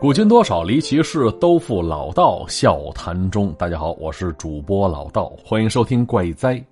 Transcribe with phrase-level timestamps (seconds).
[0.00, 3.52] 古今多少离奇事，都付老道笑谈中。
[3.58, 6.64] 大家好，我是主播老道，欢迎收听怪哉。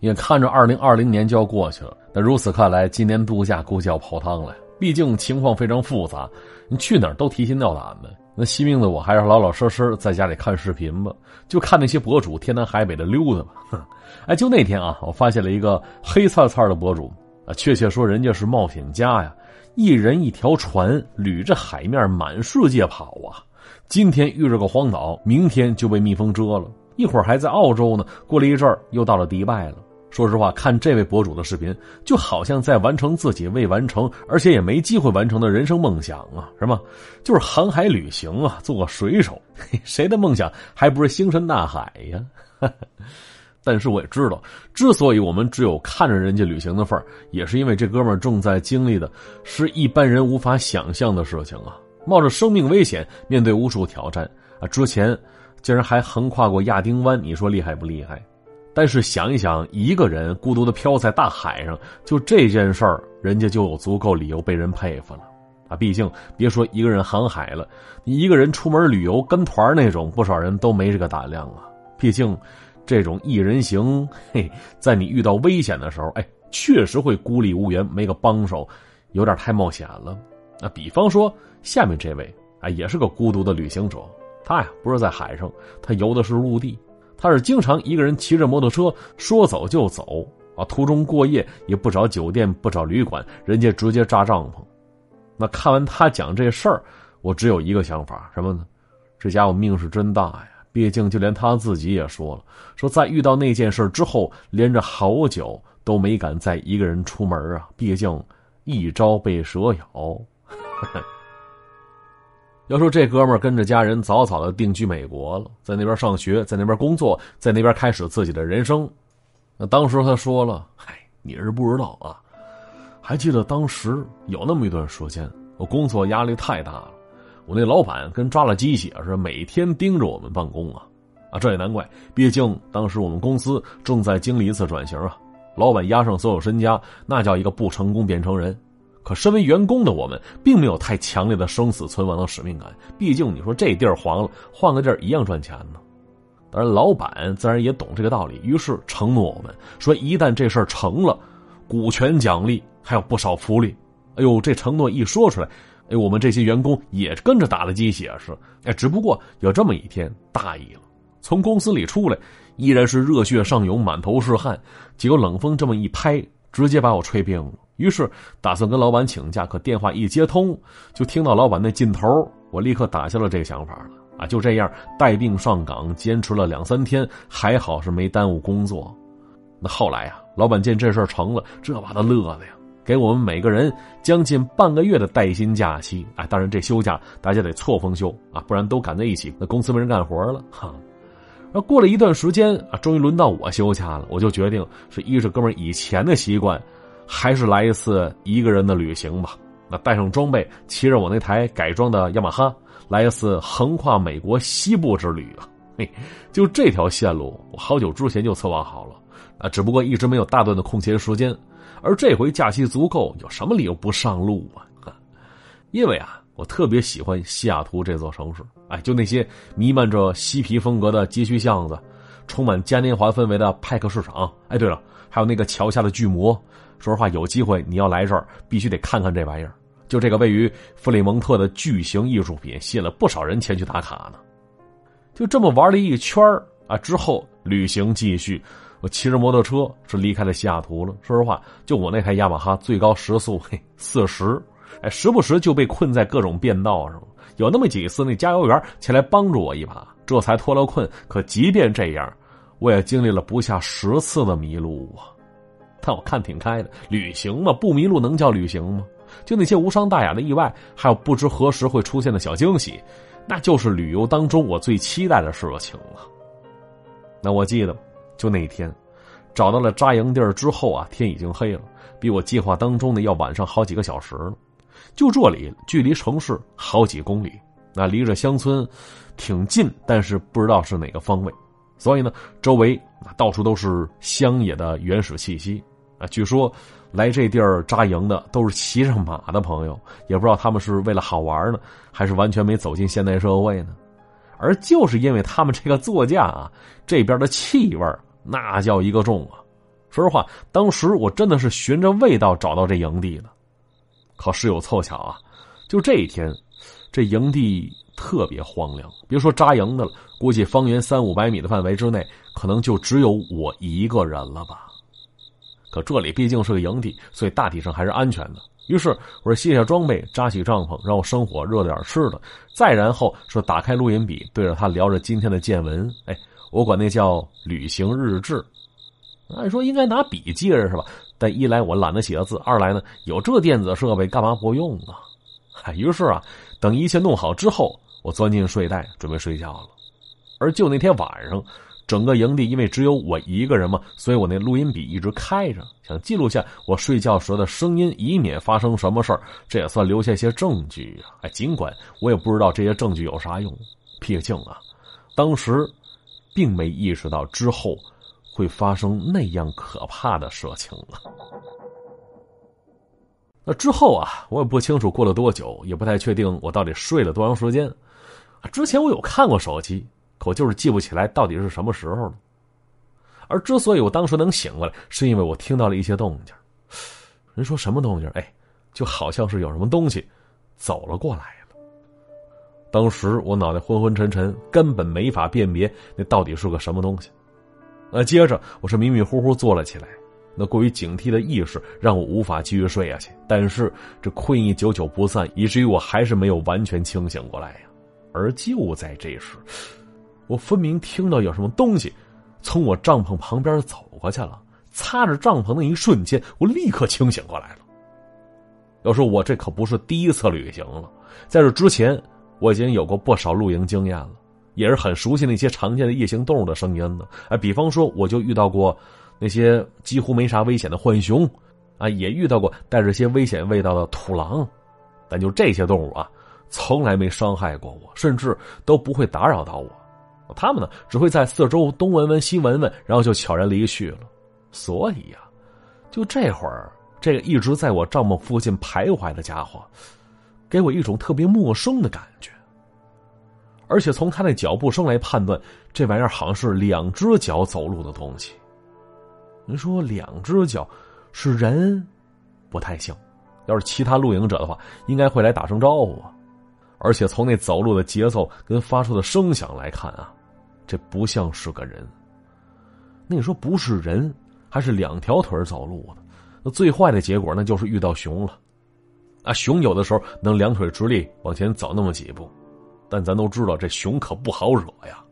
[0.00, 4.54] 眼看着二零二零年就要过去了，那如此看来，今年度假估计要泡汤了。
[4.78, 6.28] 毕竟情况非常复杂，
[6.68, 8.14] 你去哪儿都提心吊胆的。
[8.34, 11.10] 那惜命的我还是老老实实在家里看视频吧，
[11.48, 13.88] 就看那些博主天南海北的溜达吧。
[14.28, 17.10] 哎，就那天啊，我发现了一个黑灿灿的博主
[17.46, 19.34] 啊，确切说人家是冒险家呀。
[19.78, 23.38] 一人一条船，捋着海面满世界跑啊！
[23.86, 29.76] 今天遇着个荒岛，明天就被蜜蜂蛰了，一会儿还在澳洲呢，过了一阵儿又到了迪拜了。
[30.10, 31.72] 说实话，看这位博主的视频，
[32.04, 36.50] 就好像在完成自己未完成，而且也没机会完成的人生梦想啊！
[36.58, 36.76] 什么？
[37.22, 39.40] 就是航海旅行啊，做个水手。
[39.84, 42.20] 谁的梦想还不是星辰大海呀？
[43.64, 44.40] 但是我也知道，
[44.72, 49.10] 之所以我们只有看着人家旅行的份儿，也是因为这哥们儿正在经历的
[49.44, 51.76] 是一般人无法想象的事情啊！
[52.06, 54.24] 冒着生命危险面对无数挑战
[54.58, 54.66] 啊！
[54.68, 55.14] 之前
[55.60, 58.24] 竟然还横跨过亚丁湾，你说厉害不厉害？
[58.72, 65.20] 但是想一想，一个人孤独的漂在大海上，就这件事儿，人家就有足够理由被人佩服了
[65.68, 65.76] 啊！
[65.76, 67.68] 毕竟别说一个人航海了，
[68.02, 71.68] 你一个人出门旅游跟团那种，不少人都没这个胆量啊！
[71.98, 72.34] 毕竟。
[72.88, 78.66] 这种一人行， 嘿，在你遇到危险的时候，哎，确实会孤立无援，没个帮手，
[79.12, 80.18] 有点太冒险了。
[80.58, 81.30] 那比方说
[81.62, 83.98] 下面这位，啊，也是个孤独的旅行者。
[84.42, 86.78] 他呀，不是在海上，他游的是陆地。
[87.18, 94.62] 他是经常一个人骑着摩托车，说走就走啊，途中过夜也不找酒店，不找旅馆，人家直接扎帐篷。
[95.36, 96.82] 那看完他讲这事儿，
[97.20, 98.64] 我只有一个想法，什么呢？
[99.18, 100.57] 这家伙命是真大呀！
[100.78, 102.42] 毕竟，就连他自己也说了，
[102.76, 107.68] 说在遇到那件事之后，连着好久都没敢再一个人出门啊。
[107.76, 108.22] 毕竟，
[108.62, 110.16] 一朝被蛇咬。
[110.46, 111.02] 呵 呵
[112.68, 118.88] 要说这哥们跟着家人早早的定居美国了，在那边上学，在那边工作，在那边开始自己的人生。
[119.56, 122.22] 那当时他说了：“嗨，你是不知道啊，
[123.00, 126.92] 还记得当时有那么一段时间，我工作压力太大了。”
[127.48, 130.82] 我那老板跟抓了鸡血似的，每天盯着我们办公啊，
[131.32, 135.16] 啊，这也难怪，毕竟当时我们公司正在经历一次转型啊，
[135.56, 138.54] 老板押上所有身家，那叫一个不成功变成人。
[139.02, 145.80] 可身为员工的我们，并没有太强烈的生死存亡的使命感，毕竟你说这地儿黄了，换个地儿一样赚钱呢。
[146.50, 151.18] 当然，老板自然也懂这个道理，于是承诺我们说，一旦这事儿成了，
[151.66, 153.74] 股权奖励还有不少福利。
[154.16, 155.48] 哎呦，这承诺一说出来。
[155.90, 160.80] 哎，我们这些员工也跟着打了鸡血是，哎，只不过有这么一天大意了，
[161.20, 162.16] 从公司里出来，
[162.56, 164.58] 依然是热血上涌，满头是汗，
[164.96, 166.22] 结果冷风这么一拍，
[166.52, 167.52] 直接把我吹病了。
[167.76, 168.10] 于是
[168.40, 170.58] 打算跟老板请假，可电话一接通，
[170.92, 172.06] 就听到老板那劲头，
[172.50, 173.90] 我立刻打消了这个想法了。
[174.18, 178.92] 啊，就这样带病上岗，坚持了两三天，还好是没耽误工作。
[179.60, 182.52] 那后来呀，老板见这事成了，这把他乐的呀。
[182.88, 183.70] 给我们每个人
[184.02, 190.74] 将近半个月的带薪假期，哎，当然这休假大家得错峰休啊，不然都赶在一起，那公司没人干活了哈。
[191.52, 196.58] 而过了一段时间啊，终于轮到我休假了，我就决定是依着哥们以前的习惯，
[197.06, 199.36] 还是来一次一个人的旅行吧。
[199.68, 202.56] 那带上装备，骑着我那台改装的雅马哈，
[202.88, 205.46] 来一次横跨美国西部之旅啊！
[205.76, 205.86] 嘿，
[206.32, 208.94] 就这条线路，我好久之前就策划好了
[209.36, 211.36] 啊，只不过一直没有大段的空闲时间。
[211.82, 214.64] 而这回假期足够，有什么理由不上路啊？
[215.70, 218.42] 因为啊，我特别喜欢西雅图这座城市。
[218.68, 221.78] 哎，就那些弥漫着嬉皮风格的街区巷子，
[222.26, 224.32] 充满嘉年华氛围的派克市场。
[224.48, 224.80] 哎，对了，
[225.10, 226.32] 还有那个桥下的巨魔。
[226.78, 229.52] 说实话，有机会你要来这儿，必须得看看这玩意儿。
[229.88, 234.18] 就这个位于弗里蒙特的巨型艺术品，吸引了不少人前去打卡呢。
[235.14, 236.24] 就这么玩了一圈
[236.66, 238.40] 啊，之后旅行继续。
[238.80, 240.94] 我骑着摩托车是离开了西雅图了。
[241.02, 244.40] 说实话，就我那台雅马哈，最高时速嘿四十，
[244.82, 247.02] 哎，时不时就被困在各种变道上。
[247.38, 250.88] 有那么几次，那加油员前来帮助我一把，这才脱了困。
[251.08, 252.12] 可即便这样，
[252.60, 255.10] 我也经历了不下十次的迷路啊。
[255.80, 258.84] 但我看挺开的，旅行嘛，不迷路能叫旅行吗？
[259.24, 262.80] 就那些无伤大雅的意外，还有不知何时会出现的小惊喜，
[263.26, 266.00] 那就是旅游当中我最期待的事情了。
[267.20, 267.76] 那我记得。
[268.18, 268.70] 就那一天，
[269.32, 271.60] 找到了扎营地儿之后啊，天已经黑了，
[271.98, 274.34] 比我计划当中的要晚上好几个小时了。
[274.94, 277.32] 就这里距离城市好几公里，
[277.72, 278.66] 那离着乡村
[279.16, 281.32] 挺近，但是不知道是哪个方位，
[281.78, 282.12] 所以呢，
[282.42, 282.78] 周围
[283.16, 285.62] 到处都是乡野的原始气息
[285.98, 286.06] 啊。
[286.08, 286.52] 据说
[286.90, 289.78] 来这地儿扎营的都是骑上马的朋友，
[290.08, 291.60] 也不知道他们是为了好玩呢，
[291.92, 293.76] 还是完全没走进现代社会呢。
[294.38, 296.50] 而就是因为他们这个座驾啊，
[296.86, 297.84] 这边的气味
[298.30, 299.40] 那叫一个重啊！
[299.90, 303.24] 说实话，当时我真的是循着味道找到这营地的。
[304.16, 305.16] 可是有凑巧啊，
[305.68, 306.30] 就这一天，
[306.92, 314.66] 这营地特别荒凉，别说扎营的了，估计方圆三五百米的范围之内，可能就只有我一个人了吧。
[315.70, 318.40] 可这里毕竟是个营地，所以大体上还是安全的。
[318.68, 318.90] 于是
[319.22, 322.20] 我说卸下装备，扎起帐篷，让我生火，热点吃的。
[322.54, 325.90] 再然后说打开录音笔，对着他聊着今天的见闻。
[326.06, 326.18] 哎，
[326.50, 328.44] 我管那叫旅行日志。
[329.36, 330.84] 按说应该拿笔记着是吧？
[331.18, 335.00] 但一来我懒得写字，二来呢有这电子设备干嘛不用啊？
[335.52, 336.22] 嗨，于是啊，
[336.60, 339.68] 等一切弄好之后，我钻进睡袋准备睡觉了。
[340.38, 341.42] 而就那天晚上。
[341.86, 351.16] 整个营地因为只有我一个人嘛，所以我那录音笔一直开着，想记录下我睡觉时的声音，以免发生什么事儿，这也算留下些证据啊！
[351.22, 353.50] 哎，尽管我也不知道这些证据有啥用，
[354.00, 354.58] 毕竟啊，
[355.14, 355.66] 当时
[356.34, 357.76] 并没意识到之后
[358.34, 360.98] 会发生那样可怕的事情了。
[363.44, 367.72] 那之后啊，我也不清楚过了多久，也不太确定我到底睡了多长时间。
[368.52, 369.86] 之前我有看过手机。
[370.20, 372.14] 可就是记不起来到底是什么时候了。
[373.28, 376.34] 而之所以我当时能醒过来，是因为我听到了一些动静。
[377.36, 378.08] 人说什么动静？
[378.16, 378.34] 哎，
[378.72, 380.04] 就好像是有什么东西
[380.56, 381.36] 走了过来。
[382.70, 387.10] 当时我脑袋昏昏沉沉，根本没法辨别那到底是个什么东西。
[387.90, 389.88] 呃，接着我是迷迷糊糊坐了起来，
[390.34, 393.10] 那过于警惕的意识让我无法继续睡下去。
[393.26, 393.72] 但是
[394.02, 397.60] 这困意久久不散，以至于我还是没有完全清醒过来呀。
[398.12, 399.36] 而就在这时。
[400.26, 401.90] 我分明听到有什么东西
[402.42, 404.38] 从我帐篷旁边走过去了，
[404.70, 407.60] 擦着帐篷那一瞬间，我立刻清醒过来了。
[408.82, 410.90] 要说我这可不是第一次旅行了，
[411.26, 412.00] 在这之前
[412.38, 414.10] 我已经有过不少露营经验了，
[414.54, 417.06] 也是很熟悉那些常见的夜行动物的声音的。
[417.28, 418.76] 哎，比方说我就遇到过
[419.18, 421.28] 那些几乎没啥危险的浣熊，
[421.78, 424.46] 啊，也遇到过带着些危险味道的土狼，
[425.08, 426.08] 但就这些动物啊，
[426.48, 429.70] 从来没伤害过我，甚至都不会打扰到我。
[430.36, 433.98] 他们呢，只会在四周东闻闻西闻闻，然后就悄然离去了。
[434.52, 435.18] 所以呀，
[435.90, 436.70] 就这会儿，
[437.00, 439.64] 这个一直在我帐篷附近徘徊的家伙，
[440.48, 442.30] 给我一种特别陌生的感觉。
[443.66, 445.38] 而且从他那脚步声来判断，
[445.72, 448.32] 这玩意儿好像是两只脚走路的东西。
[449.44, 450.66] 您说两只脚
[451.12, 451.86] 是人，
[452.48, 452.96] 不太像。
[453.46, 456.12] 要是其他露营者的话，应该会来打声招呼啊。
[456.78, 460.12] 而且从那走路的节奏跟发出的声响来看啊。
[460.66, 461.86] 这不像是个人。
[463.06, 464.14] 那你说不是人，
[464.50, 466.02] 还是两条腿走路的？
[466.42, 468.38] 那最坏的结果那就是遇到熊了。
[469.22, 472.28] 啊，熊有的时候能两腿直立往前走那么几步，
[472.88, 475.04] 但咱都知道这熊可不好惹呀。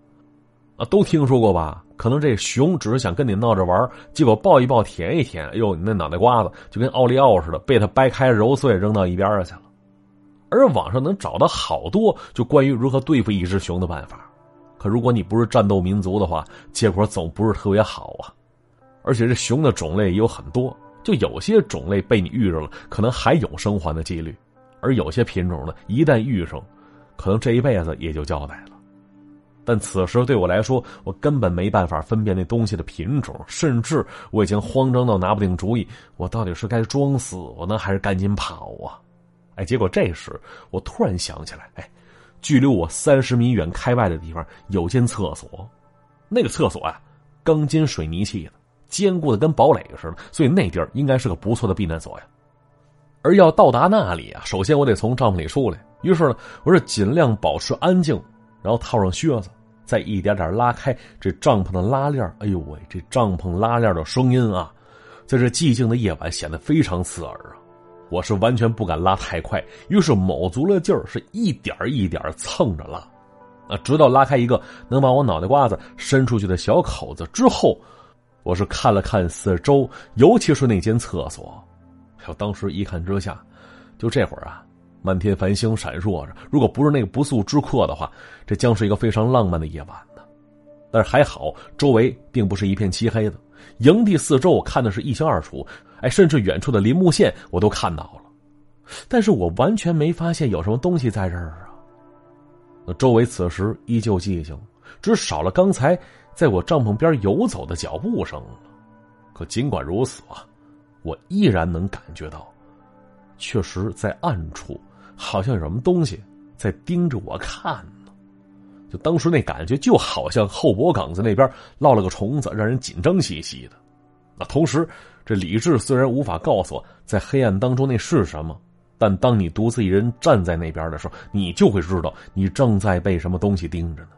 [0.76, 1.82] 啊，都听说过吧？
[1.96, 9.62] 可能这熊只是想跟你闹着玩，结果抱一抱、舔一舔，哎呦，你那脑袋瓜子就跟奥利奥似的，被他掰开揉碎扔到一边去了。
[10.50, 14.30] 而网上能找到好多就关于如何对付一只熊的办法。
[14.78, 18.28] 可如果你不是战斗民族的话，结果总不是特别好啊！
[19.02, 20.76] 而且这熊的种类也有很多，
[21.06, 24.32] 就有些种类被你遇着了，可能还有生还的几率；
[24.80, 26.60] 而有些品种呢，一旦遇上，
[27.16, 28.76] 可能这一辈子也就交代了。
[29.64, 35.86] 但此时对我来说，我根本没办法分辨那东西的品种，甚至我已经慌张到拿不定主意，
[36.16, 37.36] 我到底是该装死
[37.68, 38.98] 呢，还是赶紧跑啊？
[39.54, 40.32] 哎，结果这时
[40.70, 41.88] 我突然想起来，哎。
[42.42, 45.68] 距离我三十米远开外的地方有间厕所，
[46.28, 47.00] 那个厕所啊，
[47.42, 48.52] 钢筋水泥砌的，
[48.88, 52.24] 坚固的跟堡垒似的，所以那地儿应该是个不错的避难所呀。
[53.22, 55.84] 而要到达那里啊，首先我得从帐篷里出来。
[56.02, 58.14] 于是呢，我是尽量保持安静，
[58.62, 59.50] 然后套上靴子，
[59.84, 62.24] 再一点点拉开这帐篷的拉链。
[62.38, 64.72] 哎呦喂，这帐篷拉链的声音啊，
[65.26, 67.58] 在这寂静的夜晚显得非常刺耳啊。
[68.08, 72.98] 我是完全不敢拉太快，于是卯足了劲儿，是一点一点蹭着拉，
[73.68, 77.76] 啊，直到拉开一个能把我脑袋瓜子伸出去的小口子之后，
[78.46, 81.60] 我是看了看四周，尤其是那间厕所，
[82.28, 83.36] 我当时一看之下，
[83.98, 84.64] 就这会儿啊，
[85.02, 88.08] 满天繁星闪烁着，如果不是那个不速之客的话，
[88.46, 90.22] 这将是一个非常浪漫的夜晚呢。
[90.92, 93.36] 但是还好，周围并不是一片漆黑的，
[93.78, 95.66] 营地四周我看的是一清二楚。
[96.00, 98.30] 哎，甚至远处的林木线我都看到了，
[99.08, 101.66] 但是我完全没发现有什么东西在这儿啊。
[102.86, 104.56] 那周围此时依旧寂静，
[105.02, 105.98] 只少了刚才
[106.36, 108.40] 在我帐篷边游走的脚步声。
[109.32, 110.44] 可尽管如此啊，
[111.00, 112.46] 我依然能感觉到，
[113.38, 114.78] 确实在暗处
[115.16, 116.22] 好像有什么东西
[116.54, 118.12] 在盯着我看呢。
[118.92, 123.76] 就当时那感觉，就好像后脖梗子那边落了个虫子，让人紧张兮兮的。
[124.38, 124.86] 那同时，
[125.24, 128.60] 这理智虽然无法告诉我在黑暗当中那是什么，
[128.98, 134.10] 但当你独自一人站在那边的时候，你就会知道你正在被什么东西盯着呢。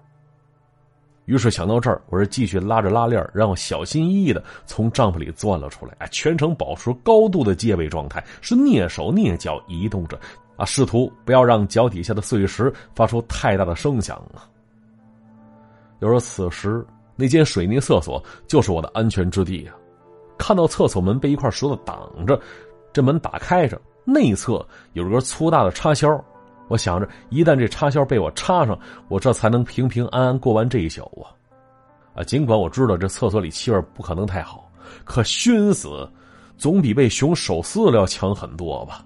[1.28, 10.18] 于是想到这儿，我是继续拉着拉链，然后小心翼翼的从帐篷里钻了出来，哎，全程保持高度的戒备状态，是蹑手蹑脚移动着，
[10.56, 14.48] 啊，试图不要让脚底下的碎石发出太大的声响啊。
[16.00, 16.82] 要说此时
[17.14, 19.76] 那间水泥厕所就是我的安全之地啊！
[20.38, 22.40] 看到厕所门被一块石头挡着，
[22.90, 26.08] 这门打开着，内侧有个粗大的插销。
[26.68, 31.34] 我想着，一旦这插销被我插上，我这才能平平安安过完这一宿啊！
[32.14, 34.70] 啊，尽管我知道这厕所里气味不可能太好，
[35.04, 36.08] 可熏死
[36.56, 39.04] 总比被熊手撕了要强很多吧。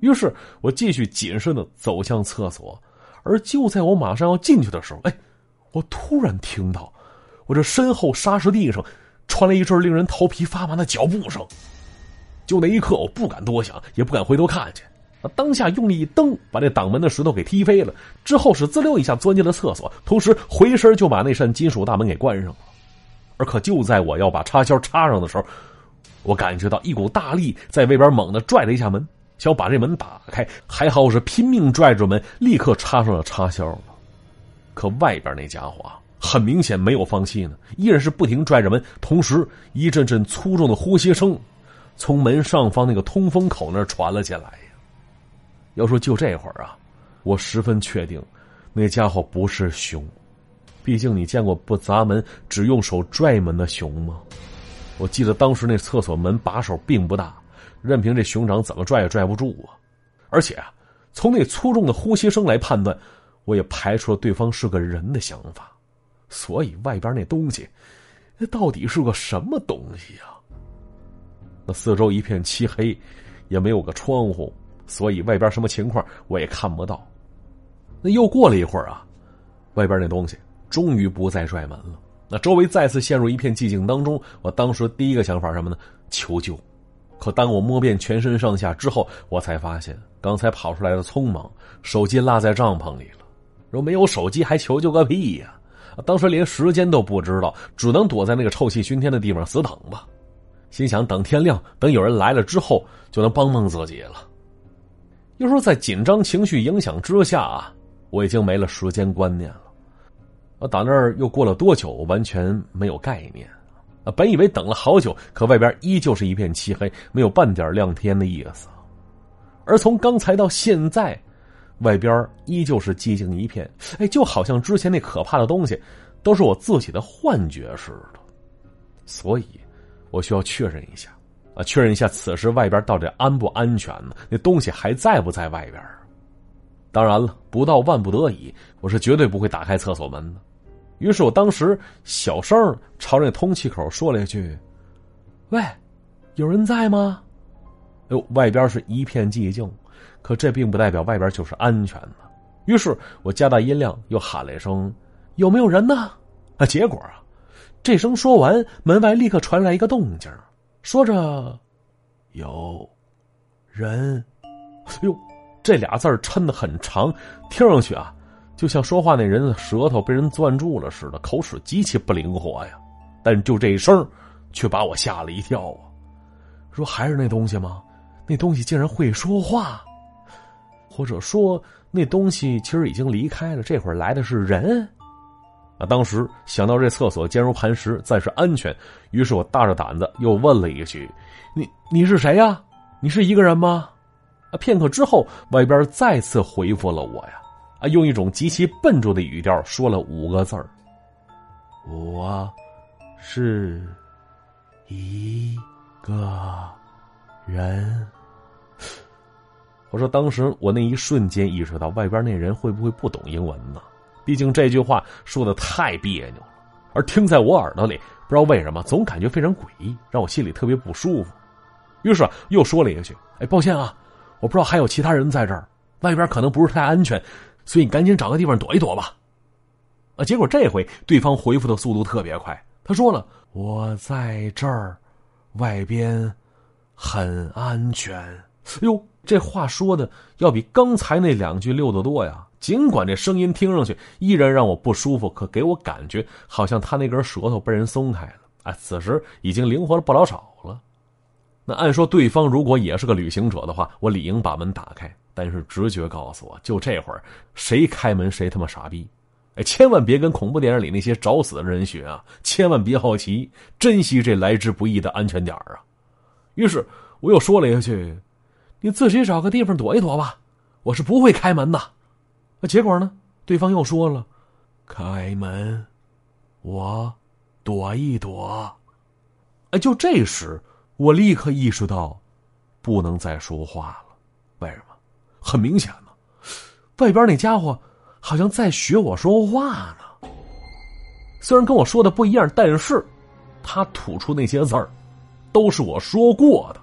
[0.00, 2.80] 于是我继续谨慎的走向厕所，
[3.22, 5.14] 而就在我马上要进去的时候，哎。
[5.72, 6.92] 我突然听到，
[7.46, 8.80] 我这身后沙石地上
[9.26, 11.44] 传来一阵令人头皮发麻的脚步声。
[12.46, 14.84] 就那一刻，我不敢多想，也不敢回头看去。
[15.28, 17.94] 当下用力一蹬，把那挡门的石头给踢飞了。
[18.24, 22.56] 之后是滋溜一下钻进了厕所，同时回身就把那扇金属大门给关上了。
[23.36, 25.44] 而可就在我要把插销插上的时候，
[26.22, 29.06] 我感觉到一股大力在外边猛地拽了一下门，
[29.38, 30.46] 想把这门打开。
[30.66, 33.76] 还好我是拼命拽住门，立刻插上了插销。
[34.72, 41.38] 可外边那家伙啊，很明显没有放弃呢，依然是不停拽着门，同时一阵阵粗重的呼吸声
[41.96, 44.52] 从门上方那个通风口那传了进来。
[45.74, 46.76] 要说就这会儿啊，
[47.22, 48.22] 我十分确定
[48.72, 50.06] 那家伙不是熊，
[50.82, 54.20] 毕竟你见过不砸门只用手拽门的熊吗？
[54.98, 57.36] 我记得当时那厕所门把手并不大，
[57.82, 59.74] 任凭这熊掌怎么拽也拽不住啊。
[60.30, 60.72] 而且啊，
[61.12, 62.96] 从那粗重的呼吸声来判断。
[63.46, 65.70] 我也排除了对方是个人的想法，
[66.30, 67.68] 所以外边那东西，
[68.38, 70.22] 那到底是个什么东西呀？
[71.66, 72.98] 那四周一片漆黑，
[73.48, 74.50] 也没有个窗户，
[74.86, 77.06] 所以外边什么情况我也看不到。
[78.02, 79.04] 那又过了一会儿啊，
[79.74, 80.36] 外边那东西
[80.68, 81.98] 终于不再拽门了。
[82.28, 84.20] 那周围再次陷入一片寂静当中。
[84.42, 85.76] 我当时第一个想法什么呢？
[86.10, 86.58] 求救。
[87.18, 91.50] 可当我摸遍全身上下之后，我才发现刚才跑出来的匆忙，
[91.82, 93.24] 手机落在帐篷里了。
[93.70, 95.54] 说没有手机还求救个屁呀！
[96.04, 100.06] 当时连时间都不知道，只能躲在那个臭气熏天的地方死等吧。
[100.70, 104.28] 心想等天亮，等有人来了之后，就能帮帮自己了。
[105.38, 107.72] 又说在紧张情绪影响之下啊，
[108.10, 109.62] 我已经没了时间观念了。
[110.58, 113.48] 我打那儿又过了多久，完全没有概念。
[114.04, 118.68] 啊，本以为等了好久，可外边依旧是一片漆黑，没有半点亮天的意思。
[119.64, 121.18] 而从刚才到现在。
[121.80, 125.78] 外边依旧是寂静一片，哎，就好像之前那可怕的东西
[126.22, 128.20] 都是我自己的幻觉似的。
[129.04, 129.46] 所以，
[130.12, 131.10] 我需要确认一下，
[131.54, 134.14] 啊，确认一下此时外边到底安不安全呢？
[134.28, 135.82] 那东西还在不在外边？
[136.90, 140.40] 当然了，不到万不得已，我是绝对不会打开厕所门的。
[140.98, 142.56] 于是我当时小声
[142.98, 144.56] 朝着那通气口说了一句
[145.50, 145.62] ：“喂，
[146.36, 147.20] 有人在吗？”
[148.08, 149.70] 哎呦，外边是一片寂静。
[150.22, 152.16] 可这并不代表外边就是安全的，
[152.64, 154.90] 于是我加大音量，又喊了一声
[155.36, 156.12] ：“有没有人呢？”
[156.56, 157.20] 啊，结果啊，
[157.82, 160.32] 这声说完，门外立刻传来一个动静，
[160.84, 161.58] 说着
[162.32, 162.86] ：“有
[163.72, 164.22] 人。”
[165.00, 165.16] 哟，
[165.62, 167.10] 这俩字儿抻的很长，
[167.48, 168.14] 听上去啊，
[168.54, 172.78] 就像说话那人的舌头被人攥住了似的，口齿极其不灵活呀。
[173.22, 174.06] 但就这一声，
[174.52, 175.88] 却把我吓了一跳啊！
[176.70, 177.82] 说还是那东西吗？
[178.28, 179.82] 那东西竟然会说话！
[180.90, 181.60] 或者说，
[181.90, 183.62] 那东西其实已经离开了。
[183.62, 184.86] 这会儿来的是人，
[185.78, 185.86] 啊！
[185.86, 188.74] 当时想到这厕所坚如磐石，暂时安全，
[189.10, 191.10] 于是我大着胆子又问了一句
[191.54, 192.62] ：“你你是谁呀？
[193.00, 193.88] 你是一个人吗？”
[194.52, 194.58] 啊！
[194.58, 197.42] 片刻之后，外边再次回复了我呀，
[197.80, 197.88] 啊！
[197.88, 200.68] 用一种极其笨拙的语调说了五个字儿
[201.90, 202.48] ：“我
[203.18, 203.82] 是
[204.86, 205.56] 一
[206.00, 206.70] 个
[207.46, 208.06] 人。”
[209.90, 213.80] 我说：“当时我那一瞬间意识到，外边那人会不会不懂英文呢？
[214.24, 216.48] 毕竟这句话说的太别扭了，
[216.92, 217.96] 而听在我耳朵里，
[218.28, 221.32] 不知道为什么总感觉非常诡异，让我心里特别不舒服。
[222.02, 223.94] 于是又说了一句：‘哎，抱歉啊，
[224.40, 225.66] 我不知道还有其他人在这儿，
[226.00, 227.22] 外边可能不是太安全，
[227.64, 229.14] 所以你赶紧找个地方躲一躲吧。’
[230.16, 234.96] 啊，结果这回对方回复的速度特别快，他说了：‘我在这儿，
[235.54, 236.32] 外边
[236.94, 238.24] 很安全。
[238.80, 242.46] 哟，这话说的要比刚才那两句溜得多呀！
[242.64, 248.36] 尽管这声音听上去依然让我不舒服，可给我感觉好像他那根舌头被人松开了。
[248.62, 250.80] 哎，此时已经灵活了不老少了。
[251.66, 255.14] 那按说对方如果也是个旅行者的话，我理应把门打开。
[255.34, 257.22] 但是直觉告诉我，就这会儿，
[257.54, 259.06] 谁开门谁他妈傻逼！
[259.56, 262.24] 哎，千万别跟恐怖电影里那些找死的人学啊！
[262.42, 265.84] 千万别好奇，珍惜这来之不易的安全点啊！
[266.54, 266.82] 于是
[267.20, 268.16] 我又说了一句
[268.80, 270.38] ：“你自己找个地方躲一躲吧，
[270.82, 271.78] 我是不会开门的。”
[272.64, 273.10] 那结果呢？
[273.44, 274.24] 对方又说了
[274.88, 275.86] ：“开门，
[276.62, 277.12] 我
[277.62, 278.74] 躲一躲。”
[279.72, 280.58] 哎，就这时，
[280.96, 282.18] 我立刻意识到，
[282.80, 284.16] 不能再说话了。
[284.60, 284.94] 为什么？
[285.40, 286.08] 很明显呢，
[287.00, 287.78] 外边那家伙
[288.18, 290.30] 好像在学我说话呢。
[291.42, 293.04] 虽然跟我说的不一样，但是
[293.62, 294.90] 他吐出那些字儿，
[295.52, 296.80] 都是我说过的，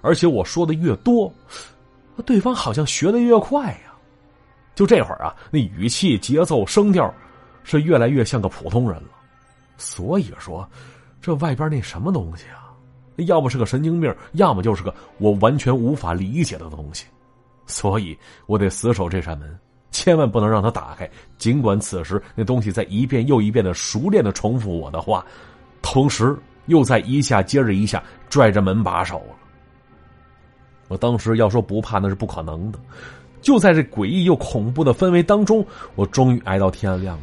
[0.00, 1.30] 而且我说的越多，
[2.24, 3.87] 对方好像学的越快呀。
[4.78, 7.12] 就这会儿啊，那语气、节奏、声调，
[7.64, 9.08] 是越来越像个普通人了。
[9.76, 10.64] 所以说，
[11.20, 12.70] 这外边那什么东西啊，
[13.16, 17.06] 要么是个神经病，要么就是个我完全无法理解的东西。
[17.66, 18.16] 所以
[18.46, 19.58] 我得死守这扇门，
[19.90, 21.10] 千万不能让它打开。
[21.38, 25.26] 尽管此时那东西在一遍又一遍的熟练的重复我的话，
[25.82, 29.34] 同时又在一下接着一下拽着门把手了。
[30.86, 32.78] 我当时要说不怕那是不可能的。
[33.40, 35.64] 就在这诡异又恐怖的氛围当中，
[35.94, 37.22] 我终于挨到天亮了。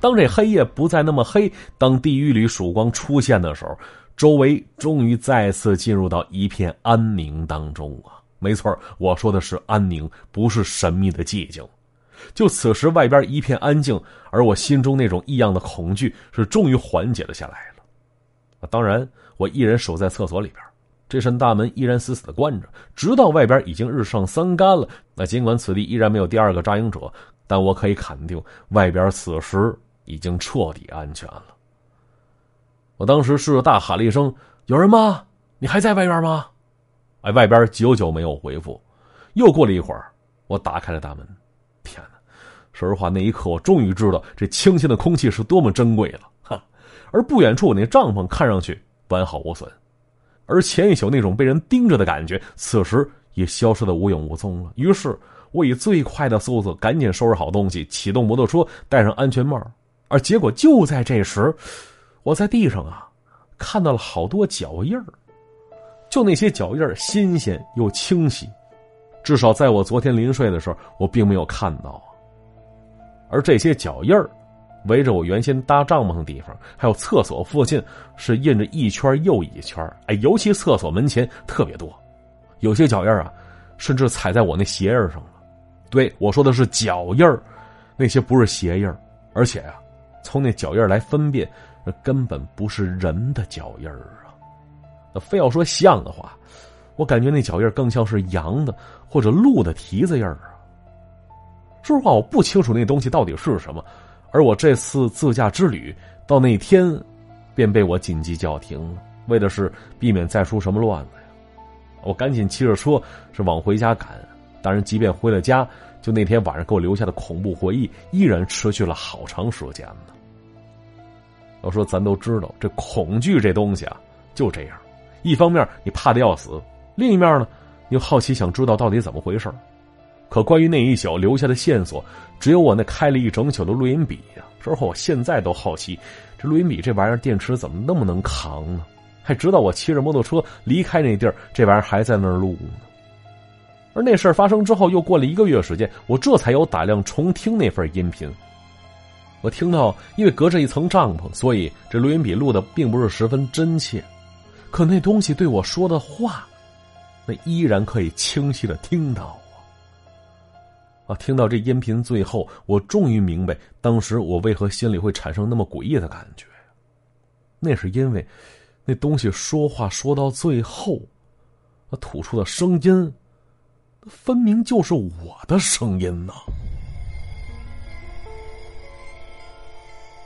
[0.00, 3.78] 当这黑夜不再那么黑，当地狱里曙光出现的时候，
[4.16, 8.18] 周围终于再次进入到一片安宁当中啊。
[8.40, 11.64] 没错，我说的是安宁，不是神秘的寂静。
[12.34, 18.68] 就此时，外边一片安静，而我心中那种异样的恐惧是终于缓解了下来了。
[18.68, 20.64] 当然，我一人守在厕所里边，
[21.12, 22.66] 这扇大门依然死死的关着，
[22.96, 24.88] 直到外边已经日上三竿了。
[25.14, 27.12] 那尽管此地依然没有第二个扎营者，
[27.46, 31.44] 但我可以肯定，外边此时已经彻底安全了。
[32.96, 35.22] 我当时试着大喊了一声：“有人吗？
[35.58, 36.46] 你还在外边吗？”
[37.20, 38.80] 哎，外边久久没有回复。
[39.34, 40.10] 又过了一会儿，
[40.46, 41.28] 我打开了大门。
[41.82, 42.18] 天哪！
[42.72, 46.20] 说实话，那一刻我终于知道这清新的空气是多么珍贵了。
[46.40, 46.64] 哈！
[47.10, 49.70] 而不远处，我那帐篷看上去完好无损，
[50.46, 54.72] 而前一宿那种被人盯着的感觉，此时也消失的无影无踪了。
[54.76, 55.16] 于是，
[55.52, 59.60] 我以最快的速度赶紧收拾好东西，启动摩托车，戴上安全帽。
[60.08, 61.54] 而结果就在这时，
[62.22, 63.08] 我在地上啊，
[63.56, 65.04] 看到了好多脚印儿。
[66.10, 68.46] 就那些脚印新鲜又清晰，
[69.24, 72.02] 至少在我昨天临睡的时候，我并没有看到。
[73.30, 74.14] 而这些脚印
[74.86, 77.82] 围着我原先搭帐篷的地方，还有厕所附近，
[78.16, 81.92] 是印着一圈又一圈哎，尤其厕所门前特别多，
[82.60, 83.32] 有些脚印啊，
[83.78, 85.26] 甚至踩在我那鞋印上了。
[85.90, 87.26] 对我说的是脚印
[87.96, 88.92] 那些不是鞋印
[89.34, 89.74] 而且啊，
[90.22, 91.48] 从那脚印来分辨，
[91.84, 94.08] 那根本不是人的脚印儿。
[95.14, 96.32] 那非要说像的话，
[96.96, 98.74] 我感觉那脚印更像是羊的
[99.08, 100.38] 或者鹿的蹄子印啊。
[101.82, 103.84] 说实话，我不清楚那东西到底是什么，
[104.32, 105.94] 而我这次自驾之旅
[106.26, 106.98] 到那天，
[107.54, 111.22] 便被我紧急叫停了，为的是避免再出什么乱子呀。
[112.02, 113.00] 我赶紧骑着车
[113.32, 114.08] 是往回家赶，
[114.62, 115.68] 当然，即便回了家，
[116.00, 120.14] 就那天晚上给我留下的恐怖回忆，依然持续了好长时间呢。
[121.62, 124.00] 要说咱都知道，这恐惧这东西啊，
[124.34, 124.76] 就这样。
[125.22, 126.60] 一方面你怕的要死，
[126.96, 127.46] 另一面呢，
[127.90, 129.48] 又好奇想知道到底怎么回事
[130.32, 132.02] 可关于那一宿留下的线索，
[132.40, 134.42] 只有我那开了一整宿的录音笔呀。
[134.60, 135.98] 说实话，我现在都好奇，
[136.38, 138.82] 这录音笔这玩意儿电池怎么那么能扛呢？
[139.22, 142.70] 还直到我骑着摩托车离开那地儿，这玩意儿还在那儿录呢。
[143.92, 148.26] 而那事儿发生之后，又过了一个月时间，我这才有胆量重听那份音频。
[149.42, 154.02] 我听到，因为隔着一层帐篷，所以这录音笔录的并不是十分真切。
[154.70, 156.46] 可那东西对我说的话，
[157.26, 159.38] 那依然可以清晰的听到
[161.16, 166.46] 听到这音频最后，我终于明白当时我为何心里会产生那么诡异的感觉。
[167.58, 168.26] 那是因为，
[168.84, 171.00] 那东西说话说到最后，
[171.90, 173.12] 他吐出的声音，
[174.08, 176.32] 分明就是我的声音呢。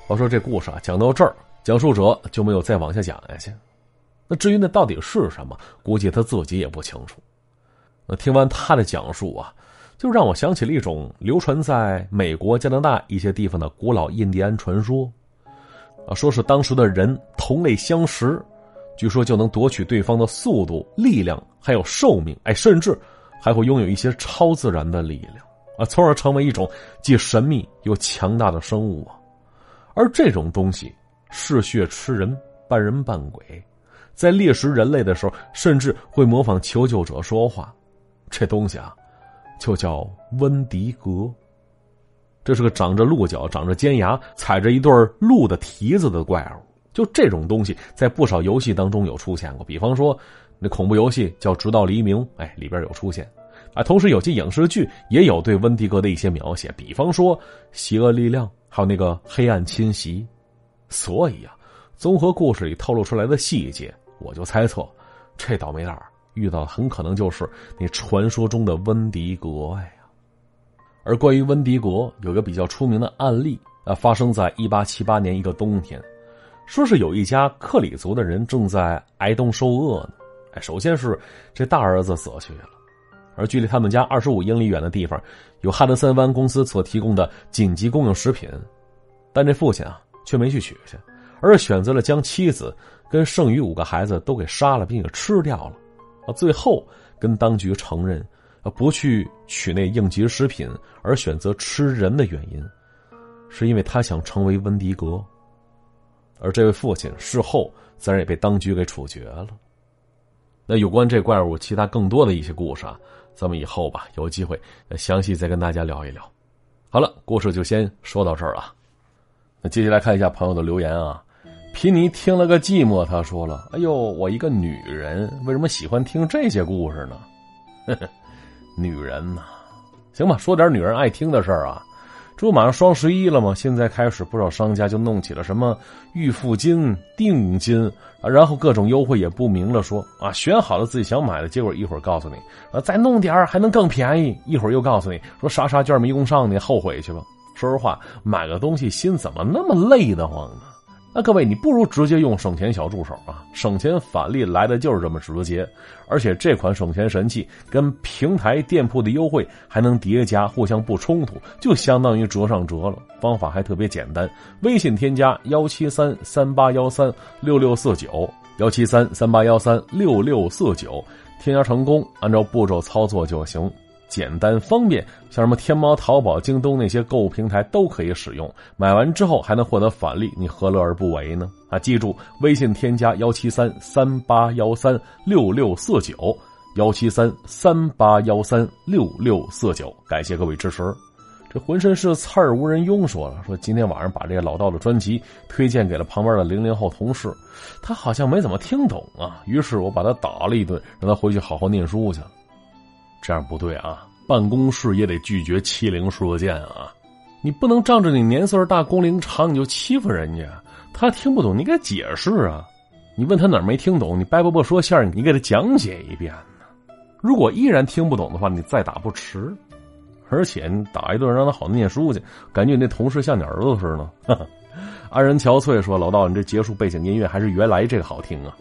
[0.08, 3.52] 我说这故事啊，讲到这儿，讲述者就没有再往下讲下去。
[4.28, 7.20] 那至于那到底是什么，估计他自己也不清楚。
[8.06, 9.52] 那听完他的讲述啊，
[9.98, 15.10] 就让我想起了一种流传在美国、加拿大一些地方的古老印第安传说，
[16.06, 18.38] 啊，说是当时的人同类相食，
[18.96, 22.98] 据说就能夺取对方的速度、力量，还有寿命，哎，甚至
[23.40, 25.36] 还会拥有一些超自然的力量
[25.78, 29.16] 啊，从而成为一种既神秘又强大的生物啊。
[29.94, 30.94] 而这种东西
[31.30, 32.36] 嗜血吃人，
[32.68, 33.64] 半人半鬼，
[34.12, 37.74] 在猎食人类的时候，甚至会模仿求救者说话。
[38.28, 38.94] 这东西啊，
[39.58, 41.32] 就叫温迪格。
[42.44, 46.62] 这是个长着鹿角、长着尖牙、踩着一对鹿的蹄子的怪物。
[46.92, 50.18] 就这种东西，在不少游戏当中有出现过，比方说
[50.58, 53.28] 那恐怖游戏叫《直到黎明》，哎，里边有出现。
[53.74, 57.36] 啊，同时有些影视剧也有对温迪格的一些描写，比方说
[57.72, 60.20] 《邪恶力量》，还有那个《黑暗侵袭》。
[60.88, 61.54] 所以啊，
[61.96, 64.88] 综合故事里透露出来的细节，我就猜测，
[65.36, 67.48] 这倒霉蛋儿遇到很可能就是
[67.80, 69.90] 那传说中的温迪格呀。
[71.02, 76.00] 而关于温迪国，有个比较出名的案例啊，发生在一八七八年一个冬天。
[76.66, 80.10] 说是有一家克里族的人正在挨冻受饿呢。
[80.52, 81.16] 哎，首先是
[81.54, 82.64] 这大儿子死去了，
[83.36, 85.22] 而距离他们家二十五英里远的地方，
[85.60, 88.50] 有哈德森湾公司所提供的紧急供应食品，
[89.32, 90.96] 但这父亲啊却没去取去，
[91.40, 92.76] 而是选择了将妻子
[93.08, 95.76] 跟剩余五个孩子都给杀了，并且吃掉了。
[96.26, 96.86] 啊，最后
[97.18, 98.20] 跟当局承认，
[98.62, 100.68] 啊不去取那应急食品，
[101.02, 102.62] 而选择吃人的原因，
[103.48, 105.22] 是因为他想成为温迪格。
[106.38, 109.46] 而这位父亲事后自然也被当局给处决了。
[110.66, 112.98] 那有关这怪物其他更多的一些故事啊，
[113.34, 114.60] 咱们以后吧有机会
[114.96, 116.30] 详细再跟大家聊一聊。
[116.90, 118.74] 好了，故事就先说到这儿了。
[119.62, 121.22] 那接下来看一下朋友的留言啊。
[121.76, 127.18] 皮尼听了个寂寞，他说了：“哎呦，我一个女人为什么喜欢听这些故事呢？”
[127.86, 128.08] 呵呵，
[128.78, 129.42] 女人呐，
[130.14, 131.84] 行吧，说点女人爱听的事儿啊。
[132.34, 133.54] 这不马上双十一了吗？
[133.54, 135.76] 现在开始，不少商家就弄起了什么
[136.14, 137.86] 预付金、定金
[138.22, 142.36] 啊，然后各种优惠也不明了，说啊选好了自己想买的，结果一会儿告诉你
[142.72, 147.20] 啊再弄点还能更便宜，一会儿又告诉你说啥啥券没用上，你后悔去吧。
[147.54, 150.62] 说实话，买个东西心怎么那么累得慌呢？
[151.18, 153.42] 那各位，你不如直接用省钱小助手啊！
[153.54, 155.66] 省钱返利来的就是这么直接，
[156.08, 162.98] 而且这款省钱神器跟平台店铺的优惠还能叠加，互相不冲突，就相当于折上折了。
[163.18, 171.02] 方法还特别简单，微信添加幺七三三八幺三六六四九幺七三三八幺三六六四九，
[171.40, 173.72] 添加成功，按照步骤操作就行。
[174.08, 178.52] 简单方便，像什么天猫、淘宝、京东那些购物平台都可以使用。
[178.76, 181.50] 买完之后还能获得返利，你何乐而不为呢？
[181.68, 186.36] 啊，记住，微信添加幺七三三八幺三六六四九，
[186.76, 189.94] 幺七三三八幺三六六四九。
[190.08, 190.94] 感谢各位支持。
[191.48, 197.32] 这浑身是刺儿无人庸说了，说今天晚上把这个老道的专辑推荐给了旁边的零零后同事，
[197.82, 199.42] 他好像没怎么听懂啊。
[199.46, 202.20] 于是我把他打了一顿，让他回去好好念书去。
[203.26, 204.06] 这样不对啊！
[204.28, 206.94] 办公室也得拒绝欺凌射箭啊！
[207.42, 210.44] 你不能仗着你年岁大、工龄长，你就欺负人家。
[210.92, 212.64] 他听不懂，你给他解释啊！
[213.16, 216.32] 你问他哪儿没听懂，你掰饽饽说馅儿，你给他讲解一遍。
[217.20, 219.52] 如果依然听不懂的话，你再打不迟。
[220.28, 224.46] 而且你打一顿，让他好念书去，感觉你那同事像你儿子似的。
[225.10, 228.56] 安人憔悴说：“老道，你这结束背景音乐还是原来这个好听啊。”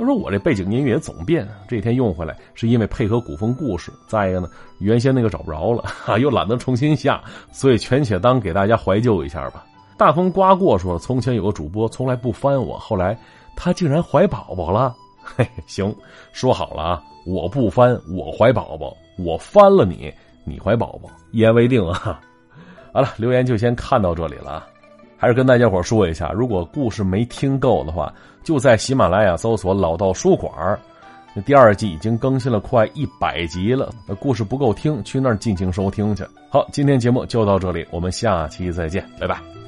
[0.00, 3.92] 他说：“我这背景音乐总变，这天用回来是因为配合古风故事。
[4.06, 9.64] 再一个呢，原先那个找不着了，哈，又懒得重新下，所以全且当给大家怀旧一下吧。”
[9.98, 13.14] 大风刮过说：“从前有个主播从来不翻我，后来
[13.54, 14.96] 他竟然怀宝宝了。
[15.22, 15.94] 嘿，行，
[16.32, 20.10] 说好了啊，我不翻，我怀宝宝；我翻了你，
[20.44, 22.18] 你怀宝宝，一言为定啊。
[22.94, 24.66] 好了，留言就先看到这里了。”
[25.18, 28.10] 还是跟大家伙说一下，如果故事没听够的话，
[28.42, 30.52] 就在喜马拉雅搜索“老道书馆”，
[31.34, 33.92] 那第二季已经更新了快一百集了。
[34.18, 36.24] 故事不够听，去那儿尽情收听去。
[36.48, 39.59] 好，今天节目就到这里，我们下期再见，拜拜。